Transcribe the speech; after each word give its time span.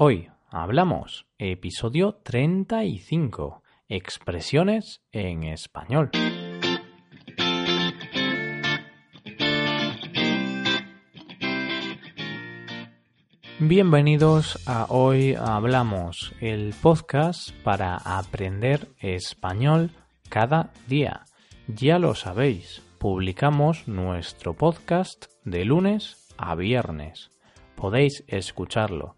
Hoy 0.00 0.30
hablamos 0.48 1.26
episodio 1.38 2.20
35, 2.22 3.64
expresiones 3.88 5.02
en 5.10 5.42
español. 5.42 6.12
Bienvenidos 13.58 14.62
a 14.68 14.86
Hoy 14.88 15.34
Hablamos, 15.34 16.32
el 16.40 16.76
podcast 16.80 17.50
para 17.64 17.96
aprender 17.96 18.86
español 19.00 19.90
cada 20.28 20.70
día. 20.86 21.24
Ya 21.66 21.98
lo 21.98 22.14
sabéis, 22.14 22.82
publicamos 22.98 23.88
nuestro 23.88 24.54
podcast 24.54 25.24
de 25.44 25.64
lunes 25.64 26.32
a 26.36 26.54
viernes. 26.54 27.30
Podéis 27.74 28.22
escucharlo 28.28 29.17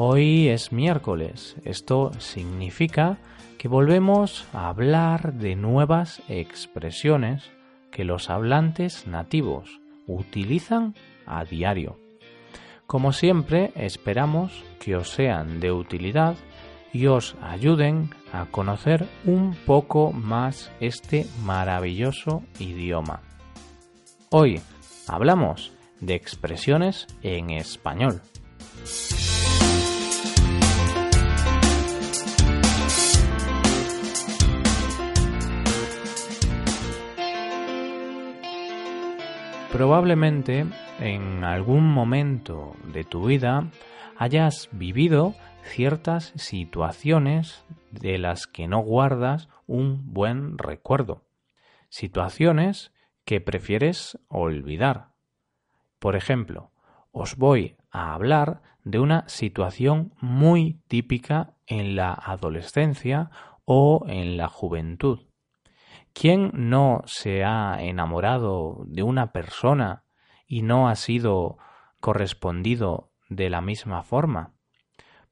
Hoy 0.00 0.46
es 0.46 0.70
miércoles, 0.70 1.56
esto 1.64 2.12
significa 2.20 3.18
que 3.58 3.66
volvemos 3.66 4.46
a 4.52 4.68
hablar 4.68 5.32
de 5.32 5.56
nuevas 5.56 6.22
expresiones 6.28 7.50
que 7.90 8.04
los 8.04 8.30
hablantes 8.30 9.08
nativos 9.08 9.80
utilizan 10.06 10.94
a 11.26 11.44
diario. 11.44 11.98
Como 12.86 13.12
siempre, 13.12 13.72
esperamos 13.74 14.62
que 14.78 14.94
os 14.94 15.10
sean 15.10 15.58
de 15.58 15.72
utilidad 15.72 16.36
y 16.92 17.06
os 17.08 17.34
ayuden 17.42 18.10
a 18.32 18.44
conocer 18.44 19.04
un 19.24 19.56
poco 19.66 20.12
más 20.12 20.70
este 20.78 21.26
maravilloso 21.42 22.44
idioma. 22.60 23.20
Hoy 24.30 24.60
hablamos 25.08 25.72
de 26.00 26.14
expresiones 26.14 27.08
en 27.24 27.50
español. 27.50 28.22
Probablemente 39.78 40.66
en 40.98 41.44
algún 41.44 41.84
momento 41.88 42.74
de 42.92 43.04
tu 43.04 43.26
vida 43.26 43.70
hayas 44.16 44.68
vivido 44.72 45.36
ciertas 45.62 46.32
situaciones 46.34 47.64
de 47.92 48.18
las 48.18 48.48
que 48.48 48.66
no 48.66 48.80
guardas 48.80 49.48
un 49.68 50.12
buen 50.12 50.58
recuerdo. 50.58 51.22
Situaciones 51.90 52.90
que 53.24 53.40
prefieres 53.40 54.18
olvidar. 54.26 55.12
Por 56.00 56.16
ejemplo, 56.16 56.72
os 57.12 57.36
voy 57.36 57.76
a 57.92 58.14
hablar 58.14 58.62
de 58.82 58.98
una 58.98 59.28
situación 59.28 60.12
muy 60.20 60.80
típica 60.88 61.54
en 61.68 61.94
la 61.94 62.14
adolescencia 62.14 63.30
o 63.64 64.04
en 64.08 64.38
la 64.38 64.48
juventud. 64.48 65.27
¿Quién 66.20 66.50
no 66.52 67.02
se 67.06 67.44
ha 67.44 67.76
enamorado 67.80 68.82
de 68.88 69.04
una 69.04 69.30
persona 69.30 70.02
y 70.48 70.62
no 70.62 70.88
ha 70.88 70.96
sido 70.96 71.58
correspondido 72.00 73.12
de 73.28 73.48
la 73.50 73.60
misma 73.60 74.02
forma? 74.02 74.52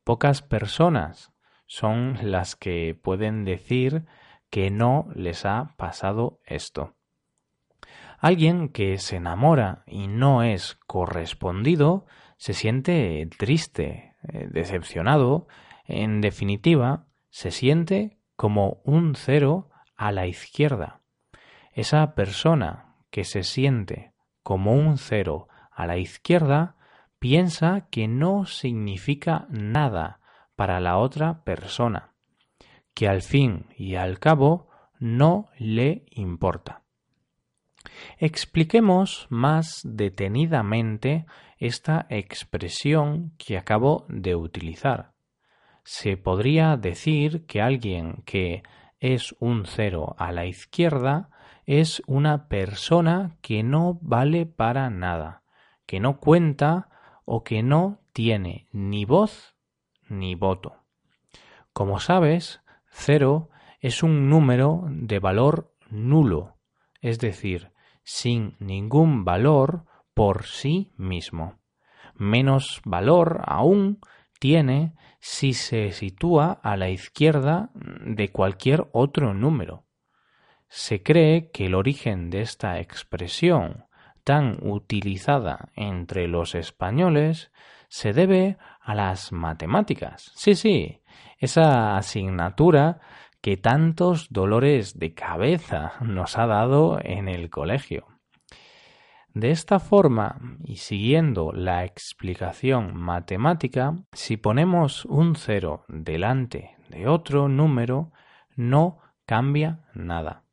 Pocas 0.04 0.42
personas 0.42 1.32
son 1.66 2.19
las 2.22 2.54
que 2.54 2.94
pueden 2.94 3.44
decir 3.44 4.04
que 4.48 4.70
no 4.70 5.08
les 5.16 5.44
ha 5.44 5.75
pasado 5.76 6.38
esto. 6.44 6.94
Alguien 8.20 8.69
que 8.69 8.98
se 8.98 9.16
enamora 9.16 9.82
y 9.88 10.06
no 10.06 10.44
es 10.44 10.78
correspondido 10.86 12.06
se 12.36 12.54
siente 12.54 13.28
triste, 13.36 14.14
eh, 14.22 14.46
decepcionado, 14.52 15.48
en 15.84 16.20
definitiva, 16.20 17.08
se 17.28 17.50
siente 17.50 18.20
como 18.36 18.82
un 18.84 19.16
cero 19.16 19.69
a 19.96 20.12
la 20.12 20.26
izquierda. 20.26 21.00
Esa 21.72 22.14
persona 22.14 22.96
que 23.10 23.24
se 23.24 23.42
siente 23.42 24.12
como 24.42 24.74
un 24.74 24.98
cero 24.98 25.48
a 25.70 25.86
la 25.86 25.98
izquierda 25.98 26.76
piensa 27.18 27.88
que 27.90 28.08
no 28.08 28.46
significa 28.46 29.46
nada 29.50 30.20
para 30.54 30.80
la 30.80 30.98
otra 30.98 31.44
persona, 31.44 32.12
que 32.94 33.08
al 33.08 33.22
fin 33.22 33.66
y 33.76 33.96
al 33.96 34.18
cabo 34.18 34.68
no 34.98 35.48
le 35.58 36.04
importa. 36.10 36.82
Expliquemos 38.18 39.26
más 39.30 39.80
detenidamente 39.84 41.26
esta 41.58 42.06
expresión 42.10 43.32
que 43.38 43.56
acabo 43.56 44.06
de 44.08 44.34
utilizar. 44.34 45.12
Se 45.84 46.16
podría 46.16 46.76
decir 46.76 47.46
que 47.46 47.60
alguien 47.60 48.22
que 48.24 48.62
es 49.00 49.34
un 49.38 49.66
cero 49.66 50.14
a 50.18 50.32
la 50.32 50.46
izquierda 50.46 51.30
es 51.66 52.00
una 52.06 52.48
persona 52.48 53.36
que 53.42 53.64
no 53.64 53.98
vale 54.00 54.46
para 54.46 54.88
nada, 54.88 55.42
que 55.84 55.98
no 55.98 56.18
cuenta 56.18 56.88
o 57.24 57.42
que 57.42 57.62
no 57.62 58.00
tiene 58.12 58.68
ni 58.72 59.04
voz 59.04 59.56
ni 60.08 60.36
voto. 60.36 60.76
Como 61.72 61.98
sabes, 61.98 62.62
cero 62.88 63.50
es 63.80 64.04
un 64.04 64.30
número 64.30 64.84
de 64.88 65.18
valor 65.18 65.74
nulo, 65.90 66.56
es 67.00 67.18
decir, 67.18 67.72
sin 68.04 68.56
ningún 68.60 69.24
valor 69.24 69.84
por 70.14 70.44
sí 70.44 70.92
mismo. 70.96 71.58
Menos 72.14 72.80
valor 72.84 73.42
aún 73.44 73.98
si 75.20 75.54
se 75.54 75.92
sitúa 75.92 76.60
a 76.62 76.76
la 76.76 76.88
izquierda 76.88 77.70
de 77.74 78.30
cualquier 78.30 78.88
otro 78.92 79.34
número. 79.34 79.84
Se 80.68 81.02
cree 81.02 81.50
que 81.50 81.66
el 81.66 81.74
origen 81.74 82.30
de 82.30 82.42
esta 82.42 82.80
expresión 82.80 83.86
tan 84.24 84.58
utilizada 84.62 85.70
entre 85.74 86.26
los 86.26 86.54
españoles 86.54 87.52
se 87.88 88.12
debe 88.12 88.58
a 88.80 88.94
las 88.94 89.32
matemáticas. 89.32 90.32
Sí, 90.34 90.54
sí, 90.54 91.02
esa 91.38 91.96
asignatura 91.96 93.00
que 93.40 93.56
tantos 93.56 94.28
dolores 94.30 94.98
de 94.98 95.14
cabeza 95.14 95.92
nos 96.00 96.36
ha 96.36 96.46
dado 96.46 96.98
en 97.02 97.28
el 97.28 97.48
colegio. 97.50 98.16
De 99.36 99.50
esta 99.50 99.80
forma, 99.80 100.41
y 100.64 100.76
siguiendo 100.76 101.52
la 101.52 101.84
explicación 101.84 102.97
matemática, 102.97 103.94
si 104.12 104.38
ponemos 104.38 105.04
un 105.04 105.36
cero 105.36 105.84
delante 105.88 106.78
de 106.88 107.06
otro 107.06 107.46
número, 107.46 108.12
no 108.56 108.96
cambia 109.26 109.80
nada. 109.92 110.44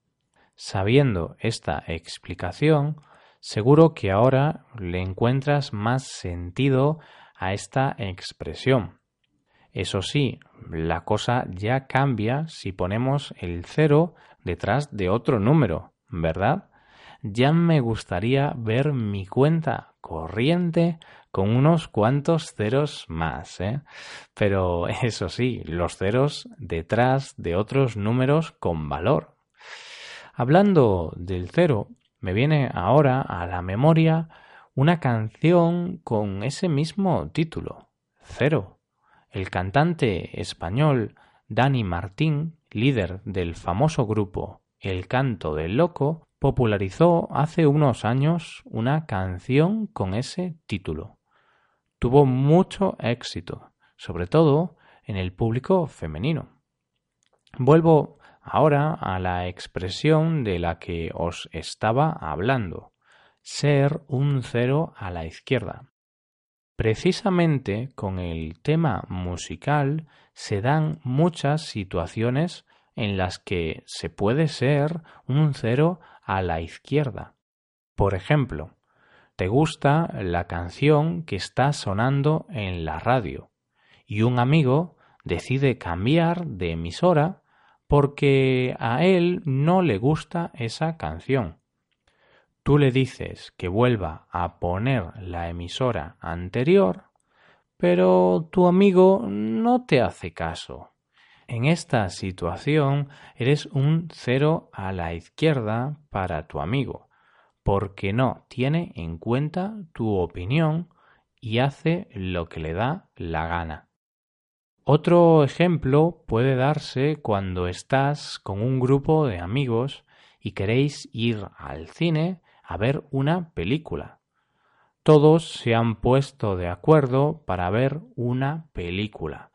Sabiendo 0.55 1.37
esta 1.39 1.81
explicación, 1.87 2.97
seguro 3.39 3.93
que 3.93 4.11
ahora 4.11 4.65
le 4.77 4.99
encuentras 4.99 5.71
más 5.71 6.03
sentido 6.03 6.99
a 7.37 7.53
esta 7.53 7.95
expresión. 7.97 8.99
Eso 9.71 10.01
sí, 10.01 10.41
la 10.69 11.05
cosa 11.05 11.45
ya 11.51 11.87
cambia 11.87 12.49
si 12.49 12.73
ponemos 12.73 13.33
el 13.37 13.63
cero 13.63 14.13
detrás 14.43 14.91
de 14.91 15.07
otro 15.07 15.39
número, 15.39 15.93
¿verdad? 16.09 16.67
Ya 17.23 17.53
me 17.53 17.79
gustaría 17.79 18.53
ver 18.55 18.93
mi 18.93 19.25
cuenta 19.25 19.95
corriente 20.01 20.99
con 21.31 21.55
unos 21.55 21.87
cuantos 21.87 22.53
ceros 22.53 23.05
más, 23.07 23.59
¿eh? 23.59 23.81
Pero 24.35 24.87
eso 25.01 25.29
sí, 25.29 25.63
los 25.65 25.97
ceros 25.97 26.47
detrás 26.57 27.33
de 27.37 27.55
otros 27.55 27.97
números 27.97 28.51
con 28.51 28.89
valor. 28.89 29.35
Hablando 30.33 31.13
del 31.15 31.49
cero, 31.49 31.87
me 32.19 32.33
viene 32.33 32.69
ahora 32.73 33.21
a 33.21 33.47
la 33.47 33.61
memoria 33.61 34.29
una 34.75 34.99
canción 34.99 35.97
con 36.03 36.43
ese 36.43 36.67
mismo 36.67 37.29
título, 37.31 37.89
Cero. 38.23 38.79
El 39.29 39.49
cantante 39.49 40.39
español 40.41 41.15
Dani 41.47 41.83
Martín, 41.83 42.57
líder 42.71 43.21
del 43.23 43.55
famoso 43.55 44.05
grupo 44.05 44.61
El 44.79 45.07
Canto 45.07 45.55
del 45.55 45.77
Loco, 45.77 46.27
popularizó 46.43 47.29
hace 47.31 47.67
unos 47.67 48.03
años 48.03 48.63
una 48.65 49.05
canción 49.05 49.87
con 49.87 50.13
ese 50.13 50.57
título. 50.67 51.17
Tuvo 51.99 52.25
mucho 52.25 52.97
éxito, 52.99 53.71
sobre 53.95 54.27
todo 54.27 54.75
en 55.05 55.15
el 55.15 55.31
público 55.31 55.87
femenino. 55.87 56.49
Vuelvo 57.57 58.17
ahora 58.41 58.91
a 58.91 59.19
la 59.19 59.47
expresión 59.47 60.43
de 60.43 60.59
la 60.59 60.79
que 60.79 61.11
os 61.13 61.47
estaba 61.53 62.11
hablando, 62.11 62.91
ser 63.41 64.01
un 64.09 64.43
cero 64.43 64.93
a 64.97 65.11
la 65.11 65.25
izquierda. 65.25 65.93
Precisamente 66.75 67.87
con 67.95 68.19
el 68.19 68.61
tema 68.61 69.05
musical 69.07 70.07
se 70.33 70.59
dan 70.59 70.99
muchas 71.05 71.61
situaciones 71.61 72.65
en 72.95 73.15
las 73.15 73.39
que 73.39 73.83
se 73.85 74.09
puede 74.09 74.49
ser 74.49 75.01
un 75.25 75.53
cero 75.53 76.01
a 76.23 76.41
la 76.41 76.61
izquierda. 76.61 77.35
Por 77.95 78.15
ejemplo, 78.15 78.71
te 79.35 79.47
gusta 79.47 80.09
la 80.21 80.47
canción 80.47 81.23
que 81.23 81.35
está 81.35 81.73
sonando 81.73 82.45
en 82.49 82.85
la 82.85 82.99
radio 82.99 83.51
y 84.05 84.21
un 84.21 84.39
amigo 84.39 84.97
decide 85.23 85.77
cambiar 85.77 86.45
de 86.45 86.71
emisora 86.71 87.41
porque 87.87 88.75
a 88.79 89.03
él 89.03 89.41
no 89.45 89.81
le 89.81 89.97
gusta 89.97 90.51
esa 90.53 90.97
canción. 90.97 91.59
Tú 92.63 92.77
le 92.77 92.91
dices 92.91 93.51
que 93.57 93.67
vuelva 93.67 94.27
a 94.31 94.59
poner 94.59 95.11
la 95.19 95.49
emisora 95.49 96.15
anterior, 96.19 97.05
pero 97.77 98.47
tu 98.51 98.67
amigo 98.67 99.25
no 99.27 99.85
te 99.85 100.01
hace 100.01 100.31
caso. 100.33 100.92
En 101.47 101.65
esta 101.65 102.09
situación 102.09 103.09
eres 103.35 103.65
un 103.67 104.07
cero 104.11 104.69
a 104.71 104.91
la 104.91 105.13
izquierda 105.13 105.97
para 106.09 106.47
tu 106.47 106.59
amigo, 106.59 107.09
porque 107.63 108.13
no 108.13 108.45
tiene 108.47 108.91
en 108.95 109.17
cuenta 109.17 109.75
tu 109.93 110.15
opinión 110.15 110.89
y 111.41 111.59
hace 111.59 112.07
lo 112.13 112.47
que 112.47 112.59
le 112.59 112.73
da 112.73 113.09
la 113.15 113.47
gana. 113.47 113.89
Otro 114.85 115.43
ejemplo 115.43 116.23
puede 116.27 116.55
darse 116.55 117.17
cuando 117.21 117.67
estás 117.67 118.39
con 118.39 118.61
un 118.61 118.79
grupo 118.79 119.27
de 119.27 119.39
amigos 119.39 120.05
y 120.39 120.51
queréis 120.51 121.09
ir 121.13 121.47
al 121.57 121.87
cine 121.87 122.41
a 122.63 122.77
ver 122.77 123.03
una 123.11 123.53
película. 123.53 124.19
Todos 125.03 125.51
se 125.51 125.75
han 125.75 125.95
puesto 125.95 126.55
de 126.55 126.69
acuerdo 126.69 127.43
para 127.45 127.69
ver 127.69 128.01
una 128.15 128.67
película 128.73 129.52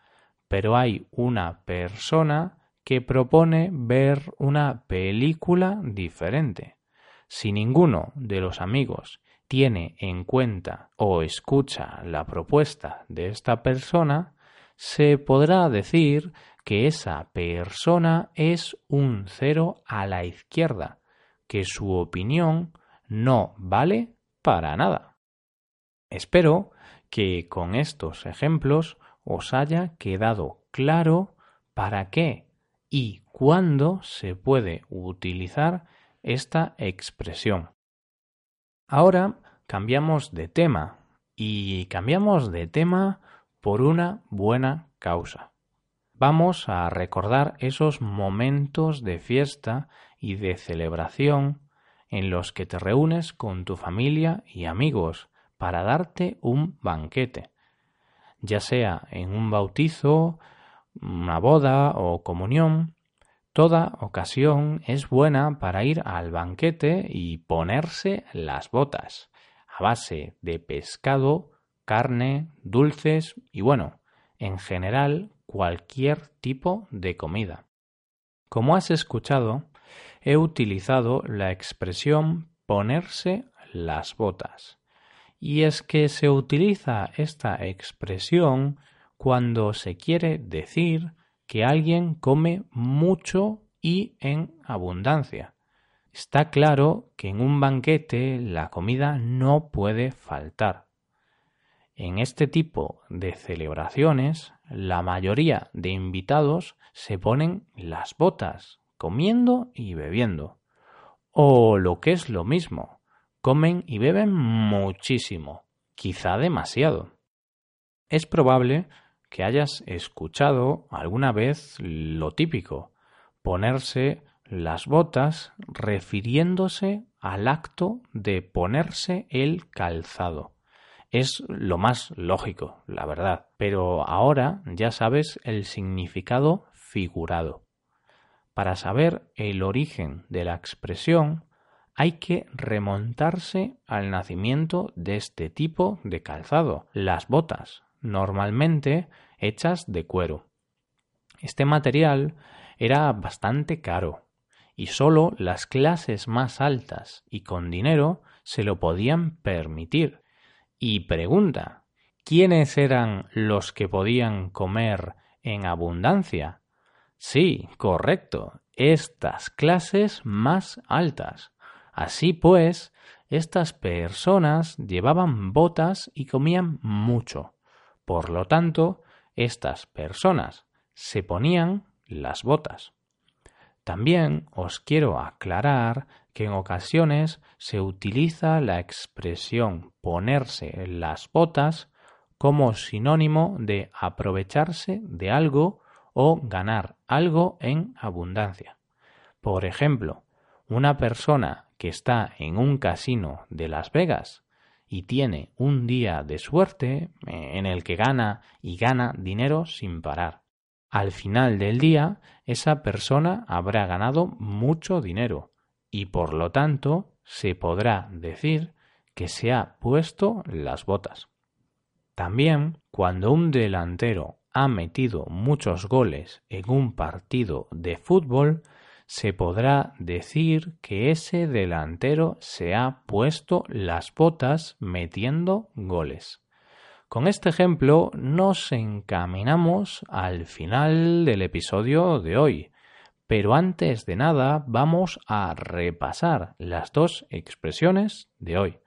pero 0.48 0.76
hay 0.76 1.06
una 1.10 1.60
persona 1.64 2.58
que 2.84 3.00
propone 3.02 3.68
ver 3.70 4.32
una 4.38 4.84
película 4.86 5.78
diferente. 5.82 6.76
Si 7.28 7.52
ninguno 7.52 8.12
de 8.14 8.40
los 8.40 8.62
amigos 8.62 9.20
tiene 9.46 9.94
en 9.98 10.24
cuenta 10.24 10.90
o 10.96 11.22
escucha 11.22 12.02
la 12.04 12.24
propuesta 12.24 13.04
de 13.08 13.28
esta 13.28 13.62
persona, 13.62 14.34
se 14.76 15.18
podrá 15.18 15.68
decir 15.68 16.32
que 16.64 16.86
esa 16.86 17.30
persona 17.32 18.30
es 18.34 18.76
un 18.88 19.24
cero 19.26 19.82
a 19.86 20.06
la 20.06 20.24
izquierda, 20.24 21.00
que 21.46 21.64
su 21.64 21.92
opinión 21.92 22.72
no 23.06 23.54
vale 23.58 24.14
para 24.42 24.76
nada. 24.76 25.16
Espero 26.10 26.70
que 27.10 27.48
con 27.48 27.74
estos 27.74 28.26
ejemplos 28.26 28.98
os 29.30 29.52
haya 29.52 29.94
quedado 29.98 30.64
claro 30.70 31.36
para 31.74 32.08
qué 32.08 32.48
y 32.88 33.20
cuándo 33.30 34.00
se 34.02 34.34
puede 34.34 34.84
utilizar 34.88 35.84
esta 36.22 36.74
expresión. 36.78 37.70
Ahora 38.86 39.38
cambiamos 39.66 40.32
de 40.32 40.48
tema 40.48 41.00
y 41.36 41.84
cambiamos 41.86 42.50
de 42.50 42.68
tema 42.68 43.20
por 43.60 43.82
una 43.82 44.22
buena 44.30 44.88
causa. 44.98 45.52
Vamos 46.14 46.66
a 46.70 46.88
recordar 46.88 47.54
esos 47.58 48.00
momentos 48.00 49.04
de 49.04 49.18
fiesta 49.18 49.88
y 50.18 50.36
de 50.36 50.56
celebración 50.56 51.60
en 52.08 52.30
los 52.30 52.52
que 52.52 52.64
te 52.64 52.78
reúnes 52.78 53.34
con 53.34 53.66
tu 53.66 53.76
familia 53.76 54.42
y 54.46 54.64
amigos 54.64 55.28
para 55.58 55.82
darte 55.82 56.38
un 56.40 56.78
banquete 56.80 57.50
ya 58.40 58.60
sea 58.60 59.08
en 59.10 59.34
un 59.34 59.50
bautizo, 59.50 60.38
una 61.00 61.38
boda 61.38 61.92
o 61.92 62.22
comunión, 62.22 62.94
toda 63.52 63.98
ocasión 64.00 64.82
es 64.86 65.08
buena 65.08 65.58
para 65.58 65.84
ir 65.84 66.02
al 66.04 66.30
banquete 66.30 67.06
y 67.08 67.38
ponerse 67.38 68.24
las 68.32 68.70
botas, 68.70 69.30
a 69.66 69.82
base 69.82 70.36
de 70.40 70.58
pescado, 70.58 71.50
carne, 71.84 72.50
dulces 72.62 73.34
y 73.52 73.60
bueno, 73.60 74.00
en 74.38 74.58
general 74.58 75.32
cualquier 75.46 76.28
tipo 76.40 76.86
de 76.90 77.16
comida. 77.16 77.66
Como 78.48 78.76
has 78.76 78.90
escuchado, 78.90 79.64
he 80.20 80.36
utilizado 80.36 81.22
la 81.26 81.50
expresión 81.50 82.48
ponerse 82.66 83.44
las 83.72 84.16
botas 84.16 84.77
y 85.40 85.62
es 85.62 85.82
que 85.82 86.08
se 86.08 86.28
utiliza 86.28 87.10
esta 87.16 87.64
expresión 87.66 88.78
cuando 89.16 89.72
se 89.72 89.96
quiere 89.96 90.38
decir 90.38 91.12
que 91.46 91.64
alguien 91.64 92.14
come 92.14 92.64
mucho 92.70 93.62
y 93.80 94.16
en 94.20 94.54
abundancia. 94.64 95.54
Está 96.12 96.50
claro 96.50 97.12
que 97.16 97.28
en 97.28 97.40
un 97.40 97.60
banquete 97.60 98.40
la 98.40 98.70
comida 98.70 99.18
no 99.18 99.70
puede 99.70 100.10
faltar. 100.10 100.88
En 101.94 102.18
este 102.18 102.46
tipo 102.46 103.02
de 103.08 103.34
celebraciones, 103.34 104.52
la 104.70 105.02
mayoría 105.02 105.70
de 105.72 105.90
invitados 105.90 106.76
se 106.92 107.18
ponen 107.18 107.66
las 107.76 108.14
botas, 108.16 108.80
comiendo 108.96 109.70
y 109.74 109.94
bebiendo. 109.94 110.60
O 111.30 111.78
lo 111.78 112.00
que 112.00 112.12
es 112.12 112.28
lo 112.28 112.44
mismo, 112.44 112.97
comen 113.48 113.82
y 113.86 113.96
beben 113.96 114.30
muchísimo, 114.34 115.64
quizá 115.94 116.36
demasiado. 116.36 117.12
Es 118.10 118.26
probable 118.26 118.90
que 119.30 119.42
hayas 119.42 119.82
escuchado 119.86 120.86
alguna 120.90 121.32
vez 121.32 121.78
lo 121.78 122.32
típico, 122.32 122.92
ponerse 123.40 124.22
las 124.44 124.84
botas 124.84 125.54
refiriéndose 125.66 127.06
al 127.20 127.48
acto 127.48 128.02
de 128.12 128.42
ponerse 128.42 129.26
el 129.30 129.70
calzado. 129.70 130.52
Es 131.10 131.42
lo 131.48 131.78
más 131.78 132.12
lógico, 132.18 132.82
la 132.86 133.06
verdad, 133.06 133.46
pero 133.56 134.06
ahora 134.06 134.60
ya 134.66 134.90
sabes 134.90 135.40
el 135.42 135.64
significado 135.64 136.66
figurado. 136.74 137.64
Para 138.52 138.76
saber 138.76 139.22
el 139.36 139.62
origen 139.62 140.26
de 140.28 140.44
la 140.44 140.54
expresión, 140.54 141.47
hay 141.98 142.12
que 142.12 142.46
remontarse 142.54 143.76
al 143.88 144.12
nacimiento 144.12 144.92
de 144.94 145.16
este 145.16 145.50
tipo 145.50 145.98
de 146.04 146.22
calzado, 146.22 146.86
las 146.92 147.26
botas, 147.26 147.82
normalmente 148.00 149.08
hechas 149.40 149.84
de 149.90 150.06
cuero. 150.06 150.46
Este 151.40 151.64
material 151.64 152.36
era 152.76 153.12
bastante 153.12 153.80
caro 153.80 154.28
y 154.76 154.86
sólo 154.86 155.32
las 155.38 155.66
clases 155.66 156.28
más 156.28 156.60
altas 156.60 157.24
y 157.28 157.40
con 157.40 157.68
dinero 157.68 158.22
se 158.44 158.62
lo 158.62 158.78
podían 158.78 159.36
permitir. 159.38 160.22
Y 160.78 161.00
pregunta, 161.00 161.82
¿quiénes 162.24 162.78
eran 162.78 163.26
los 163.32 163.72
que 163.72 163.88
podían 163.88 164.50
comer 164.50 165.16
en 165.42 165.66
abundancia? 165.66 166.60
Sí, 167.16 167.68
correcto, 167.76 168.60
estas 168.76 169.50
clases 169.50 170.20
más 170.22 170.80
altas. 170.86 171.50
Así 171.98 172.32
pues, 172.32 172.92
estas 173.28 173.72
personas 173.72 174.76
llevaban 174.76 175.52
botas 175.52 176.12
y 176.14 176.26
comían 176.26 176.78
mucho. 176.80 177.54
Por 178.04 178.30
lo 178.30 178.44
tanto, 178.44 179.02
estas 179.34 179.86
personas 179.86 180.64
se 180.94 181.24
ponían 181.24 181.88
las 182.06 182.44
botas. 182.44 182.92
También 183.82 184.46
os 184.52 184.78
quiero 184.78 185.18
aclarar 185.18 186.06
que 186.32 186.44
en 186.44 186.52
ocasiones 186.52 187.40
se 187.56 187.80
utiliza 187.80 188.60
la 188.60 188.78
expresión 188.78 189.92
ponerse 190.00 190.86
las 190.86 191.28
botas 191.32 191.90
como 192.38 192.74
sinónimo 192.74 193.56
de 193.58 193.90
aprovecharse 193.92 195.00
de 195.02 195.32
algo 195.32 195.80
o 196.12 196.38
ganar 196.40 196.94
algo 197.08 197.58
en 197.60 197.96
abundancia. 197.98 198.78
Por 199.40 199.64
ejemplo, 199.64 200.22
una 200.68 200.96
persona 200.96 201.67
que 201.78 201.88
está 201.88 202.34
en 202.38 202.58
un 202.58 202.78
casino 202.78 203.46
de 203.48 203.68
Las 203.68 203.92
Vegas 203.92 204.44
y 204.86 205.02
tiene 205.02 205.52
un 205.56 205.86
día 205.86 206.22
de 206.22 206.38
suerte 206.38 207.10
eh, 207.26 207.52
en 207.54 207.66
el 207.66 207.84
que 207.84 207.96
gana 207.96 208.42
y 208.60 208.76
gana 208.76 209.14
dinero 209.16 209.64
sin 209.64 210.02
parar. 210.02 210.42
Al 210.90 211.12
final 211.12 211.58
del 211.58 211.78
día, 211.78 212.20
esa 212.46 212.82
persona 212.82 213.44
habrá 213.46 213.86
ganado 213.86 214.26
mucho 214.26 215.00
dinero 215.00 215.52
y 215.90 216.06
por 216.06 216.32
lo 216.32 216.50
tanto 216.50 217.12
se 217.24 217.54
podrá 217.54 218.08
decir 218.10 218.72
que 219.14 219.28
se 219.28 219.52
ha 219.52 219.76
puesto 219.80 220.42
las 220.46 220.86
botas. 220.86 221.28
También, 222.14 222.78
cuando 222.90 223.30
un 223.30 223.50
delantero 223.50 224.40
ha 224.52 224.66
metido 224.66 225.26
muchos 225.26 225.86
goles 225.86 226.42
en 226.48 226.68
un 226.70 226.94
partido 226.94 227.68
de 227.70 227.96
fútbol, 227.96 228.62
se 229.08 229.32
podrá 229.32 229.94
decir 229.98 230.74
que 230.82 231.10
ese 231.10 231.46
delantero 231.46 232.36
se 232.40 232.74
ha 232.74 233.04
puesto 233.06 233.64
las 233.68 234.14
botas 234.14 234.76
metiendo 234.80 235.70
goles. 235.74 236.42
Con 237.08 237.26
este 237.26 237.48
ejemplo 237.48 238.10
nos 238.12 238.70
encaminamos 238.70 240.04
al 240.08 240.44
final 240.44 241.24
del 241.24 241.40
episodio 241.40 242.20
de 242.20 242.36
hoy, 242.36 242.70
pero 243.26 243.54
antes 243.54 244.04
de 244.04 244.16
nada 244.16 244.62
vamos 244.66 245.18
a 245.26 245.54
repasar 245.54 246.54
las 246.58 246.92
dos 246.92 247.26
expresiones 247.30 248.28
de 248.38 248.58
hoy. 248.58 248.78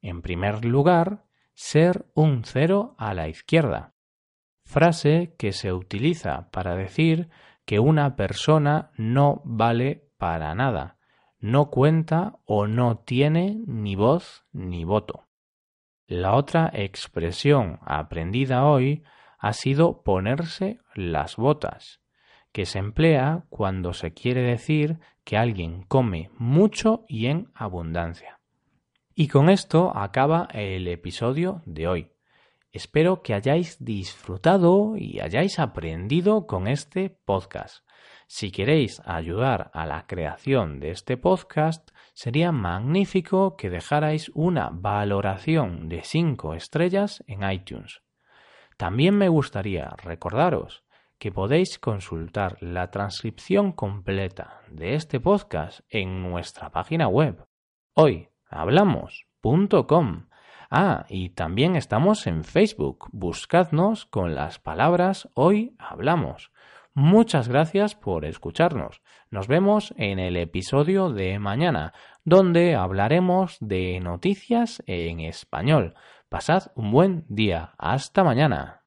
En 0.00 0.22
primer 0.22 0.64
lugar, 0.64 1.26
ser 1.52 2.06
un 2.14 2.42
cero 2.42 2.94
a 2.96 3.12
la 3.12 3.28
izquierda, 3.28 3.92
frase 4.64 5.34
que 5.38 5.52
se 5.52 5.74
utiliza 5.74 6.48
para 6.52 6.74
decir 6.74 7.28
que 7.68 7.80
una 7.80 8.16
persona 8.16 8.92
no 8.96 9.42
vale 9.44 10.08
para 10.16 10.54
nada, 10.54 10.96
no 11.38 11.68
cuenta 11.68 12.38
o 12.46 12.66
no 12.66 12.96
tiene 12.96 13.62
ni 13.66 13.94
voz 13.94 14.46
ni 14.52 14.84
voto. 14.84 15.26
La 16.06 16.34
otra 16.34 16.70
expresión 16.72 17.78
aprendida 17.84 18.64
hoy 18.64 19.02
ha 19.38 19.52
sido 19.52 20.02
ponerse 20.02 20.78
las 20.94 21.36
botas, 21.36 22.00
que 22.52 22.64
se 22.64 22.78
emplea 22.78 23.44
cuando 23.50 23.92
se 23.92 24.14
quiere 24.14 24.40
decir 24.40 24.98
que 25.22 25.36
alguien 25.36 25.82
come 25.82 26.30
mucho 26.38 27.04
y 27.06 27.26
en 27.26 27.50
abundancia. 27.54 28.40
Y 29.14 29.28
con 29.28 29.50
esto 29.50 29.94
acaba 29.94 30.48
el 30.54 30.88
episodio 30.88 31.60
de 31.66 31.86
hoy. 31.86 32.17
Espero 32.78 33.22
que 33.24 33.34
hayáis 33.34 33.84
disfrutado 33.84 34.94
y 34.96 35.18
hayáis 35.18 35.58
aprendido 35.58 36.46
con 36.46 36.68
este 36.68 37.10
podcast. 37.10 37.84
Si 38.28 38.52
queréis 38.52 39.02
ayudar 39.04 39.72
a 39.74 39.84
la 39.84 40.06
creación 40.06 40.78
de 40.78 40.92
este 40.92 41.16
podcast, 41.16 41.90
sería 42.14 42.52
magnífico 42.52 43.56
que 43.56 43.68
dejarais 43.68 44.30
una 44.32 44.70
valoración 44.72 45.88
de 45.88 46.04
5 46.04 46.54
estrellas 46.54 47.24
en 47.26 47.42
iTunes. 47.50 48.00
También 48.76 49.18
me 49.18 49.28
gustaría 49.28 49.96
recordaros 50.04 50.84
que 51.18 51.32
podéis 51.32 51.80
consultar 51.80 52.58
la 52.60 52.92
transcripción 52.92 53.72
completa 53.72 54.60
de 54.70 54.94
este 54.94 55.18
podcast 55.18 55.80
en 55.90 56.22
nuestra 56.22 56.70
página 56.70 57.08
web 57.08 57.44
hoyhablamos.com 57.94 60.27
Ah, 60.70 61.06
y 61.08 61.30
también 61.30 61.76
estamos 61.76 62.26
en 62.26 62.44
Facebook. 62.44 63.08
Buscadnos 63.12 64.04
con 64.04 64.34
las 64.34 64.58
palabras 64.58 65.28
Hoy 65.34 65.74
Hablamos. 65.78 66.52
Muchas 66.92 67.48
gracias 67.48 67.94
por 67.94 68.26
escucharnos. 68.26 69.00
Nos 69.30 69.46
vemos 69.48 69.94
en 69.96 70.18
el 70.18 70.36
episodio 70.36 71.10
de 71.10 71.38
mañana, 71.38 71.94
donde 72.24 72.74
hablaremos 72.74 73.56
de 73.60 74.00
noticias 74.00 74.82
en 74.86 75.20
español. 75.20 75.94
Pasad 76.28 76.64
un 76.74 76.90
buen 76.90 77.24
día. 77.28 77.72
Hasta 77.78 78.22
mañana. 78.22 78.77